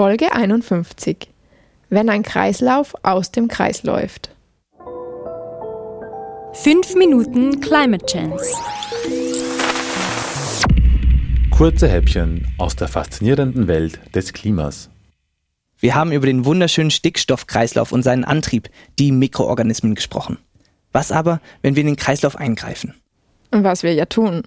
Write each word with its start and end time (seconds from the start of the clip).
Folge 0.00 0.32
51. 0.32 1.28
Wenn 1.90 2.08
ein 2.08 2.22
Kreislauf 2.22 2.94
aus 3.02 3.32
dem 3.32 3.48
Kreis 3.48 3.82
läuft. 3.82 4.34
5 6.54 6.94
Minuten 6.94 7.60
Climate 7.60 8.06
Chance. 8.06 8.46
Kurze 11.50 11.86
Häppchen 11.86 12.48
aus 12.56 12.76
der 12.76 12.88
faszinierenden 12.88 13.68
Welt 13.68 14.00
des 14.14 14.32
Klimas. 14.32 14.88
Wir 15.78 15.94
haben 15.94 16.12
über 16.12 16.24
den 16.24 16.46
wunderschönen 16.46 16.90
Stickstoffkreislauf 16.90 17.92
und 17.92 18.02
seinen 18.02 18.24
Antrieb, 18.24 18.70
die 18.98 19.12
Mikroorganismen, 19.12 19.94
gesprochen. 19.94 20.38
Was 20.92 21.12
aber, 21.12 21.42
wenn 21.60 21.76
wir 21.76 21.82
in 21.82 21.88
den 21.88 21.96
Kreislauf 21.96 22.36
eingreifen? 22.36 22.94
Was 23.50 23.82
wir 23.82 23.92
ja 23.92 24.06
tun. 24.06 24.44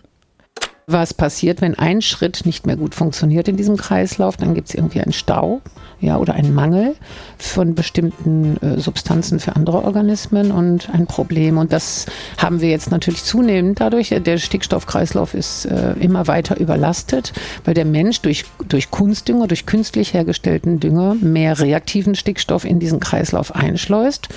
Was 0.85 1.13
passiert, 1.13 1.61
wenn 1.61 1.75
ein 1.75 2.01
Schritt 2.01 2.45
nicht 2.45 2.65
mehr 2.65 2.75
gut 2.75 2.93
funktioniert 2.93 3.47
in 3.47 3.55
diesem 3.55 3.77
Kreislauf? 3.77 4.35
Dann 4.35 4.53
gibt 4.53 4.69
es 4.69 4.75
irgendwie 4.75 4.99
einen 4.99 5.13
Stau 5.13 5.61
ja, 6.01 6.17
oder 6.17 6.33
einen 6.33 6.53
Mangel 6.53 6.95
von 7.37 7.75
bestimmten 7.75 8.57
äh, 8.57 8.79
Substanzen 8.79 9.39
für 9.39 9.55
andere 9.55 9.83
Organismen 9.83 10.51
und 10.51 10.89
ein 10.89 11.07
Problem. 11.07 11.57
Und 11.57 11.71
das 11.71 12.05
haben 12.37 12.59
wir 12.59 12.69
jetzt 12.69 12.91
natürlich 12.91 13.23
zunehmend 13.23 13.79
dadurch. 13.79 14.09
Der 14.09 14.37
Stickstoffkreislauf 14.37 15.33
ist 15.33 15.65
äh, 15.65 15.93
immer 15.93 16.27
weiter 16.27 16.59
überlastet, 16.59 17.31
weil 17.63 17.73
der 17.73 17.85
Mensch 17.85 18.21
durch, 18.21 18.43
durch 18.67 18.91
Kunstdünger, 18.91 19.47
durch 19.47 19.65
künstlich 19.65 20.13
hergestellten 20.13 20.81
Dünger 20.81 21.15
mehr 21.15 21.57
reaktiven 21.59 22.15
Stickstoff 22.15 22.65
in 22.65 22.79
diesen 22.79 22.99
Kreislauf 22.99 23.55
einschleust. 23.55 24.27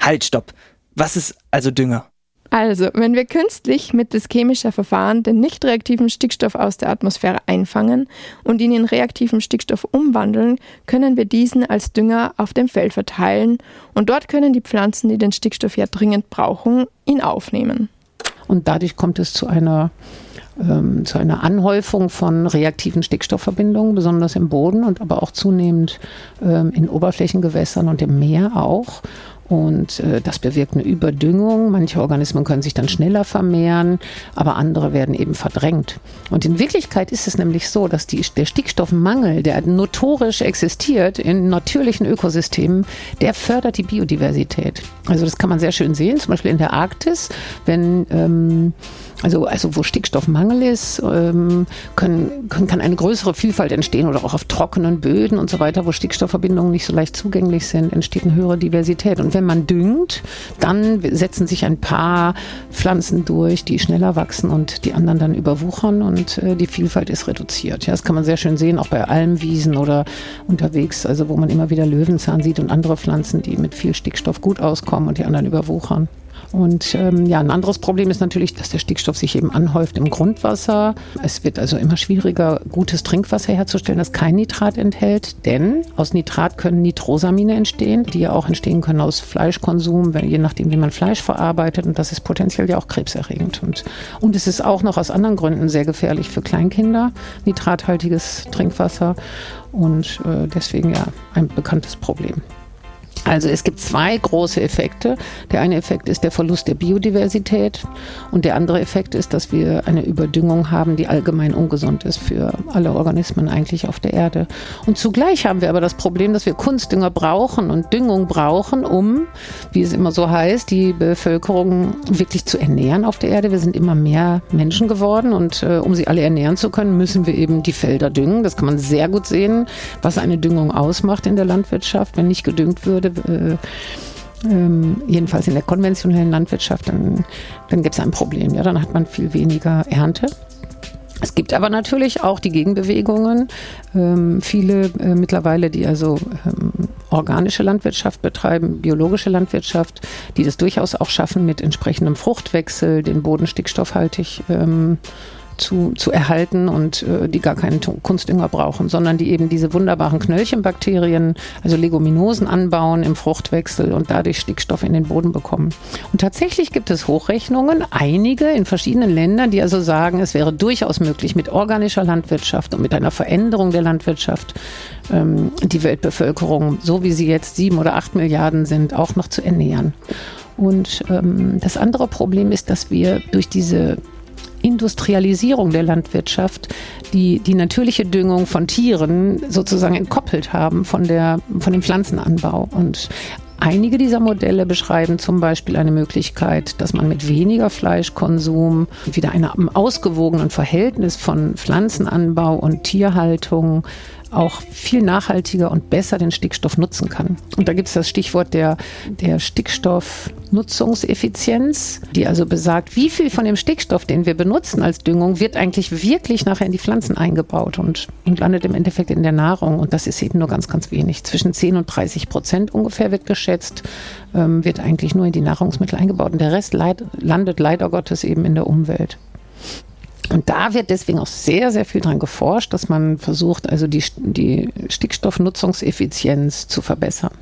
Halt, 0.00 0.24
stopp. 0.24 0.54
Was 0.94 1.16
ist 1.16 1.36
also 1.50 1.70
Dünger? 1.70 2.06
Also, 2.50 2.88
wenn 2.94 3.14
wir 3.14 3.26
künstlich 3.26 3.92
mittels 3.92 4.26
chemischer 4.30 4.72
Verfahren 4.72 5.22
den 5.22 5.38
nicht 5.38 5.64
reaktiven 5.64 6.08
Stickstoff 6.08 6.54
aus 6.54 6.78
der 6.78 6.88
Atmosphäre 6.88 7.38
einfangen 7.46 8.08
und 8.42 8.60
ihn 8.62 8.72
in 8.72 8.86
reaktiven 8.86 9.42
Stickstoff 9.42 9.84
umwandeln, 9.90 10.58
können 10.86 11.16
wir 11.18 11.26
diesen 11.26 11.68
als 11.68 11.92
Dünger 11.92 12.32
auf 12.38 12.54
dem 12.54 12.68
Feld 12.68 12.94
verteilen 12.94 13.58
und 13.94 14.08
dort 14.08 14.28
können 14.28 14.54
die 14.54 14.62
Pflanzen, 14.62 15.10
die 15.10 15.18
den 15.18 15.32
Stickstoff 15.32 15.76
ja 15.76 15.86
dringend 15.86 16.30
brauchen, 16.30 16.86
ihn 17.04 17.20
aufnehmen. 17.20 17.90
Und 18.46 18.66
dadurch 18.66 18.96
kommt 18.96 19.18
es 19.18 19.34
zu 19.34 19.46
einer 19.46 19.90
ähm, 20.60 21.04
zu 21.04 21.18
einer 21.18 21.44
Anhäufung 21.44 22.08
von 22.10 22.46
reaktiven 22.46 23.02
Stickstoffverbindungen, 23.02 23.94
besonders 23.94 24.34
im 24.34 24.48
Boden 24.48 24.84
und 24.84 25.00
aber 25.00 25.22
auch 25.22 25.30
zunehmend 25.30 26.00
ähm, 26.42 26.72
in 26.72 26.88
Oberflächengewässern 26.88 27.88
und 27.88 28.02
im 28.02 28.18
Meer 28.18 28.56
auch. 28.56 29.02
Und 29.48 30.00
äh, 30.00 30.20
das 30.20 30.38
bewirkt 30.38 30.74
eine 30.74 30.82
Überdüngung. 30.82 31.70
Manche 31.70 32.00
Organismen 32.00 32.44
können 32.44 32.62
sich 32.62 32.74
dann 32.74 32.88
schneller 32.88 33.24
vermehren, 33.24 33.98
aber 34.34 34.56
andere 34.56 34.92
werden 34.92 35.14
eben 35.14 35.34
verdrängt. 35.34 36.00
Und 36.30 36.44
in 36.44 36.58
Wirklichkeit 36.58 37.12
ist 37.12 37.26
es 37.26 37.38
nämlich 37.38 37.68
so, 37.68 37.88
dass 37.88 38.06
die, 38.06 38.22
der 38.36 38.44
Stickstoffmangel, 38.44 39.42
der 39.42 39.60
notorisch 39.62 40.42
existiert 40.42 41.18
in 41.18 41.48
natürlichen 41.48 42.06
Ökosystemen, 42.06 42.84
der 43.20 43.32
fördert 43.32 43.78
die 43.78 43.82
Biodiversität. 43.82 44.82
Also 45.06 45.24
das 45.24 45.38
kann 45.38 45.50
man 45.50 45.58
sehr 45.58 45.72
schön 45.72 45.94
sehen, 45.94 46.18
zum 46.18 46.30
Beispiel 46.30 46.50
in 46.50 46.58
der 46.58 46.72
Arktis, 46.74 47.30
wenn 47.64 48.06
ähm, 48.10 48.74
also, 49.22 49.46
also 49.46 49.74
wo 49.74 49.82
Stickstoffmangel 49.82 50.62
ist, 50.62 51.02
ähm, 51.02 51.66
können, 51.96 52.48
können, 52.48 52.68
kann 52.68 52.80
eine 52.80 52.94
größere 52.94 53.34
Vielfalt 53.34 53.72
entstehen 53.72 54.06
oder 54.06 54.24
auch 54.24 54.32
auf 54.32 54.44
trockenen 54.44 55.00
Böden 55.00 55.38
und 55.38 55.50
so 55.50 55.58
weiter, 55.58 55.86
wo 55.86 55.92
Stickstoffverbindungen 55.92 56.70
nicht 56.70 56.86
so 56.86 56.94
leicht 56.94 57.16
zugänglich 57.16 57.66
sind, 57.66 57.92
entsteht 57.92 58.24
eine 58.24 58.34
höhere 58.34 58.56
Diversität. 58.58 59.18
Und 59.18 59.34
wenn 59.38 59.44
man 59.44 59.68
düngt, 59.68 60.24
dann 60.58 61.00
setzen 61.00 61.46
sich 61.46 61.64
ein 61.64 61.78
paar 61.78 62.34
Pflanzen 62.72 63.24
durch, 63.24 63.62
die 63.62 63.78
schneller 63.78 64.16
wachsen 64.16 64.50
und 64.50 64.84
die 64.84 64.94
anderen 64.94 65.20
dann 65.20 65.32
überwuchern 65.32 66.02
und 66.02 66.38
äh, 66.38 66.56
die 66.56 66.66
Vielfalt 66.66 67.08
ist 67.08 67.28
reduziert. 67.28 67.86
Ja, 67.86 67.92
das 67.92 68.02
kann 68.02 68.16
man 68.16 68.24
sehr 68.24 68.36
schön 68.36 68.56
sehen, 68.56 68.80
auch 68.80 68.88
bei 68.88 69.04
Almwiesen 69.04 69.76
oder 69.76 70.06
unterwegs, 70.48 71.06
also 71.06 71.28
wo 71.28 71.36
man 71.36 71.50
immer 71.50 71.70
wieder 71.70 71.86
Löwenzahn 71.86 72.42
sieht 72.42 72.58
und 72.58 72.72
andere 72.72 72.96
Pflanzen, 72.96 73.40
die 73.40 73.56
mit 73.56 73.76
viel 73.76 73.94
Stickstoff 73.94 74.40
gut 74.40 74.58
auskommen 74.58 75.08
und 75.08 75.18
die 75.18 75.24
anderen 75.24 75.46
überwuchern. 75.46 76.08
Und 76.52 76.94
ähm, 76.94 77.26
ja, 77.26 77.40
ein 77.40 77.50
anderes 77.50 77.78
Problem 77.78 78.10
ist 78.10 78.20
natürlich, 78.20 78.54
dass 78.54 78.70
der 78.70 78.78
Stickstoff 78.78 79.16
sich 79.16 79.36
eben 79.36 79.50
anhäuft 79.50 79.98
im 79.98 80.08
Grundwasser. 80.08 80.94
Es 81.22 81.44
wird 81.44 81.58
also 81.58 81.76
immer 81.76 81.96
schwieriger, 81.96 82.60
gutes 82.70 83.02
Trinkwasser 83.02 83.52
herzustellen, 83.52 83.98
das 83.98 84.12
kein 84.12 84.36
Nitrat 84.36 84.78
enthält, 84.78 85.44
denn 85.46 85.82
aus 85.96 86.14
Nitrat 86.14 86.56
können 86.58 86.82
Nitrosamine 86.82 87.54
entstehen, 87.54 88.04
die 88.04 88.20
ja 88.20 88.32
auch 88.32 88.48
entstehen 88.48 88.80
können 88.80 89.00
aus 89.00 89.20
Fleischkonsum, 89.20 90.14
je 90.22 90.38
nachdem, 90.38 90.70
wie 90.70 90.76
man 90.76 90.90
Fleisch 90.90 91.22
verarbeitet. 91.22 91.86
Und 91.86 91.98
das 91.98 92.12
ist 92.12 92.20
potenziell 92.20 92.68
ja 92.68 92.78
auch 92.78 92.88
krebserregend. 92.88 93.62
Und, 93.62 93.84
und 94.20 94.34
es 94.36 94.46
ist 94.46 94.64
auch 94.64 94.82
noch 94.82 94.96
aus 94.96 95.10
anderen 95.10 95.36
Gründen 95.36 95.68
sehr 95.68 95.84
gefährlich 95.84 96.28
für 96.28 96.42
Kleinkinder, 96.42 97.12
nitrathaltiges 97.44 98.46
Trinkwasser. 98.50 99.16
Und 99.72 100.20
äh, 100.24 100.48
deswegen 100.48 100.94
ja 100.94 101.04
ein 101.34 101.48
bekanntes 101.48 101.96
Problem. 101.96 102.42
Also 103.28 103.48
es 103.48 103.62
gibt 103.62 103.78
zwei 103.78 104.16
große 104.16 104.60
Effekte. 104.62 105.16
Der 105.52 105.60
eine 105.60 105.76
Effekt 105.76 106.08
ist 106.08 106.24
der 106.24 106.30
Verlust 106.30 106.66
der 106.66 106.74
Biodiversität 106.74 107.82
und 108.30 108.46
der 108.46 108.56
andere 108.56 108.80
Effekt 108.80 109.14
ist, 109.14 109.34
dass 109.34 109.52
wir 109.52 109.86
eine 109.86 110.04
Überdüngung 110.04 110.70
haben, 110.70 110.96
die 110.96 111.08
allgemein 111.08 111.52
ungesund 111.52 112.04
ist 112.04 112.18
für 112.18 112.54
alle 112.72 112.92
Organismen 112.92 113.48
eigentlich 113.48 113.86
auf 113.86 114.00
der 114.00 114.14
Erde. 114.14 114.46
Und 114.86 114.96
zugleich 114.96 115.44
haben 115.44 115.60
wir 115.60 115.68
aber 115.68 115.82
das 115.82 115.92
Problem, 115.92 116.32
dass 116.32 116.46
wir 116.46 116.54
Kunstdünger 116.54 117.10
brauchen 117.10 117.70
und 117.70 117.92
Düngung 117.92 118.28
brauchen, 118.28 118.86
um, 118.86 119.26
wie 119.72 119.82
es 119.82 119.92
immer 119.92 120.10
so 120.10 120.30
heißt, 120.30 120.70
die 120.70 120.94
Bevölkerung 120.94 121.96
wirklich 122.08 122.46
zu 122.46 122.58
ernähren 122.58 123.04
auf 123.04 123.18
der 123.18 123.28
Erde. 123.28 123.50
Wir 123.50 123.58
sind 123.58 123.76
immer 123.76 123.94
mehr 123.94 124.40
Menschen 124.52 124.88
geworden 124.88 125.34
und 125.34 125.62
äh, 125.62 125.78
um 125.78 125.94
sie 125.94 126.08
alle 126.08 126.22
ernähren 126.22 126.56
zu 126.56 126.70
können, 126.70 126.96
müssen 126.96 127.26
wir 127.26 127.34
eben 127.34 127.62
die 127.62 127.72
Felder 127.74 128.08
düngen. 128.08 128.42
Das 128.42 128.56
kann 128.56 128.66
man 128.66 128.78
sehr 128.78 129.08
gut 129.10 129.26
sehen, 129.26 129.66
was 130.00 130.16
eine 130.16 130.38
Düngung 130.38 130.70
ausmacht 130.70 131.26
in 131.26 131.36
der 131.36 131.44
Landwirtschaft. 131.44 132.16
Wenn 132.16 132.28
nicht 132.28 132.42
gedüngt 132.42 132.86
würde, 132.86 133.17
ähm, 134.44 135.02
jedenfalls 135.06 135.48
in 135.48 135.54
der 135.54 135.62
konventionellen 135.62 136.30
Landwirtschaft, 136.30 136.88
dann, 136.88 137.24
dann 137.70 137.82
gibt 137.82 137.94
es 137.94 138.00
ein 138.00 138.10
Problem. 138.10 138.54
Ja, 138.54 138.62
dann 138.62 138.80
hat 138.80 138.94
man 138.94 139.06
viel 139.06 139.34
weniger 139.34 139.84
Ernte. 139.88 140.26
Es 141.20 141.34
gibt 141.34 141.52
aber 141.52 141.68
natürlich 141.68 142.22
auch 142.22 142.38
die 142.38 142.50
Gegenbewegungen. 142.50 143.48
Ähm, 143.94 144.40
viele 144.40 144.90
äh, 145.00 145.14
mittlerweile, 145.14 145.70
die 145.70 145.86
also 145.86 146.16
ähm, 146.46 146.72
organische 147.10 147.64
Landwirtschaft 147.64 148.22
betreiben, 148.22 148.80
biologische 148.80 149.30
Landwirtschaft, 149.30 150.06
die 150.36 150.44
das 150.44 150.56
durchaus 150.56 150.94
auch 150.94 151.10
schaffen 151.10 151.44
mit 151.44 151.60
entsprechendem 151.60 152.14
Fruchtwechsel, 152.14 153.02
den 153.02 153.22
Boden 153.22 153.48
stickstoffhaltig 153.48 154.44
ähm, 154.48 154.98
zu, 155.58 155.92
zu 155.96 156.10
erhalten 156.10 156.68
und 156.68 157.02
äh, 157.02 157.28
die 157.28 157.40
gar 157.40 157.54
keinen 157.54 157.80
Kunstdünger 158.02 158.48
brauchen, 158.48 158.88
sondern 158.88 159.18
die 159.18 159.30
eben 159.30 159.48
diese 159.48 159.72
wunderbaren 159.72 160.18
Knöllchenbakterien, 160.18 161.34
also 161.62 161.76
Leguminosen 161.76 162.46
anbauen 162.46 163.02
im 163.02 163.16
Fruchtwechsel 163.16 163.92
und 163.92 164.10
dadurch 164.10 164.38
Stickstoff 164.38 164.82
in 164.82 164.92
den 164.92 165.04
Boden 165.04 165.32
bekommen. 165.32 165.70
Und 166.12 166.20
tatsächlich 166.20 166.72
gibt 166.72 166.90
es 166.90 167.08
Hochrechnungen, 167.08 167.84
einige 167.90 168.46
in 168.46 168.64
verschiedenen 168.64 169.10
Ländern, 169.10 169.50
die 169.50 169.60
also 169.60 169.80
sagen, 169.80 170.20
es 170.20 170.34
wäre 170.34 170.52
durchaus 170.52 171.00
möglich 171.00 171.36
mit 171.36 171.48
organischer 171.48 172.04
Landwirtschaft 172.04 172.74
und 172.74 172.80
mit 172.80 172.94
einer 172.94 173.10
Veränderung 173.10 173.70
der 173.70 173.82
Landwirtschaft 173.82 174.54
ähm, 175.12 175.52
die 175.62 175.82
Weltbevölkerung, 175.82 176.78
so 176.82 177.02
wie 177.02 177.12
sie 177.12 177.26
jetzt 177.26 177.56
sieben 177.56 177.78
oder 177.78 177.94
acht 177.94 178.14
Milliarden 178.14 178.66
sind, 178.66 178.94
auch 178.94 179.16
noch 179.16 179.28
zu 179.28 179.44
ernähren. 179.44 179.92
Und 180.56 181.04
ähm, 181.08 181.60
das 181.60 181.76
andere 181.76 182.08
Problem 182.08 182.50
ist, 182.52 182.68
dass 182.68 182.90
wir 182.90 183.22
durch 183.30 183.48
diese 183.48 183.98
Industrialisierung 184.78 185.70
der 185.70 185.82
Landwirtschaft 185.82 186.72
die, 187.12 187.40
die 187.40 187.54
natürliche 187.54 188.04
Düngung 188.04 188.46
von 188.46 188.68
Tieren 188.68 189.42
sozusagen 189.48 189.96
entkoppelt 189.96 190.52
haben 190.52 190.84
von, 190.84 191.02
der, 191.02 191.40
von 191.58 191.72
dem 191.72 191.82
Pflanzenanbau. 191.82 192.68
Und 192.70 193.08
Einige 193.60 193.98
dieser 193.98 194.20
Modelle 194.20 194.66
beschreiben 194.66 195.18
zum 195.18 195.40
Beispiel 195.40 195.76
eine 195.76 195.90
Möglichkeit, 195.90 196.80
dass 196.80 196.92
man 196.92 197.08
mit 197.08 197.26
weniger 197.26 197.70
Fleischkonsum 197.70 198.86
wieder 199.10 199.32
einem 199.32 199.68
ausgewogenen 199.68 200.48
Verhältnis 200.48 201.16
von 201.16 201.56
Pflanzenanbau 201.56 202.54
und 202.54 202.84
Tierhaltung 202.84 203.84
auch 204.30 204.62
viel 204.62 205.02
nachhaltiger 205.02 205.70
und 205.70 205.90
besser 205.90 206.18
den 206.18 206.30
Stickstoff 206.30 206.78
nutzen 206.78 207.08
kann. 207.08 207.36
Und 207.56 207.68
da 207.68 207.72
gibt 207.72 207.88
es 207.88 207.94
das 207.94 208.08
Stichwort 208.08 208.54
der, 208.54 208.76
der 209.08 209.38
Stickstoffnutzungseffizienz, 209.38 212.00
die 212.14 212.26
also 212.26 212.46
besagt, 212.46 212.96
wie 212.96 213.10
viel 213.10 213.30
von 213.30 213.44
dem 213.44 213.56
Stickstoff, 213.56 214.04
den 214.04 214.26
wir 214.26 214.34
benutzen 214.34 214.82
als 214.82 214.98
Düngung, 214.98 215.40
wird 215.40 215.56
eigentlich 215.56 216.02
wirklich 216.02 216.44
nachher 216.44 216.66
in 216.66 216.72
die 216.72 216.78
Pflanzen 216.78 217.16
eingebaut 217.16 217.78
und, 217.78 218.08
und 218.24 218.40
landet 218.40 218.64
im 218.64 218.74
Endeffekt 218.74 219.10
in 219.10 219.22
der 219.22 219.32
Nahrung. 219.32 219.78
Und 219.78 219.92
das 219.92 220.06
ist 220.06 220.22
eben 220.22 220.38
nur 220.38 220.48
ganz, 220.48 220.68
ganz 220.68 220.90
wenig. 220.90 221.24
Zwischen 221.24 221.52
10 221.52 221.76
und 221.76 221.86
30 221.86 222.28
Prozent 222.28 222.74
ungefähr 222.74 223.10
wird 223.10 223.26
geschätzt, 223.26 223.82
ähm, 224.34 224.64
wird 224.64 224.80
eigentlich 224.80 225.14
nur 225.14 225.26
in 225.26 225.32
die 225.32 225.40
Nahrungsmittel 225.40 225.98
eingebaut. 225.98 226.32
Und 226.32 226.40
der 226.40 226.52
Rest 226.52 226.74
leid, 226.74 227.04
landet 227.18 227.60
leider 227.60 227.90
Gottes 227.90 228.24
eben 228.24 228.44
in 228.44 228.54
der 228.54 228.66
Umwelt. 228.66 229.18
Und 230.30 230.48
da 230.48 230.74
wird 230.74 230.90
deswegen 230.90 231.18
auch 231.18 231.26
sehr, 231.26 231.70
sehr 231.70 231.84
viel 231.84 232.00
dran 232.00 232.18
geforscht, 232.18 232.72
dass 232.72 232.88
man 232.88 233.18
versucht, 233.18 233.68
also 233.68 233.86
die, 233.86 234.04
die 234.16 234.68
Stickstoffnutzungseffizienz 234.88 236.68
zu 236.68 236.82
verbessern. 236.82 237.32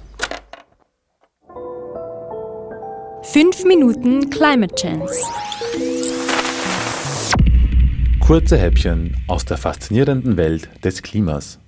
Fünf 3.23 3.65
Minuten 3.65 4.31
Climate 4.31 4.75
Chance. 4.77 5.25
Kurze 8.21 8.57
Häppchen 8.57 9.17
aus 9.27 9.45
der 9.45 9.57
faszinierenden 9.57 10.37
Welt 10.37 10.69
des 10.85 11.03
Klimas. 11.03 11.59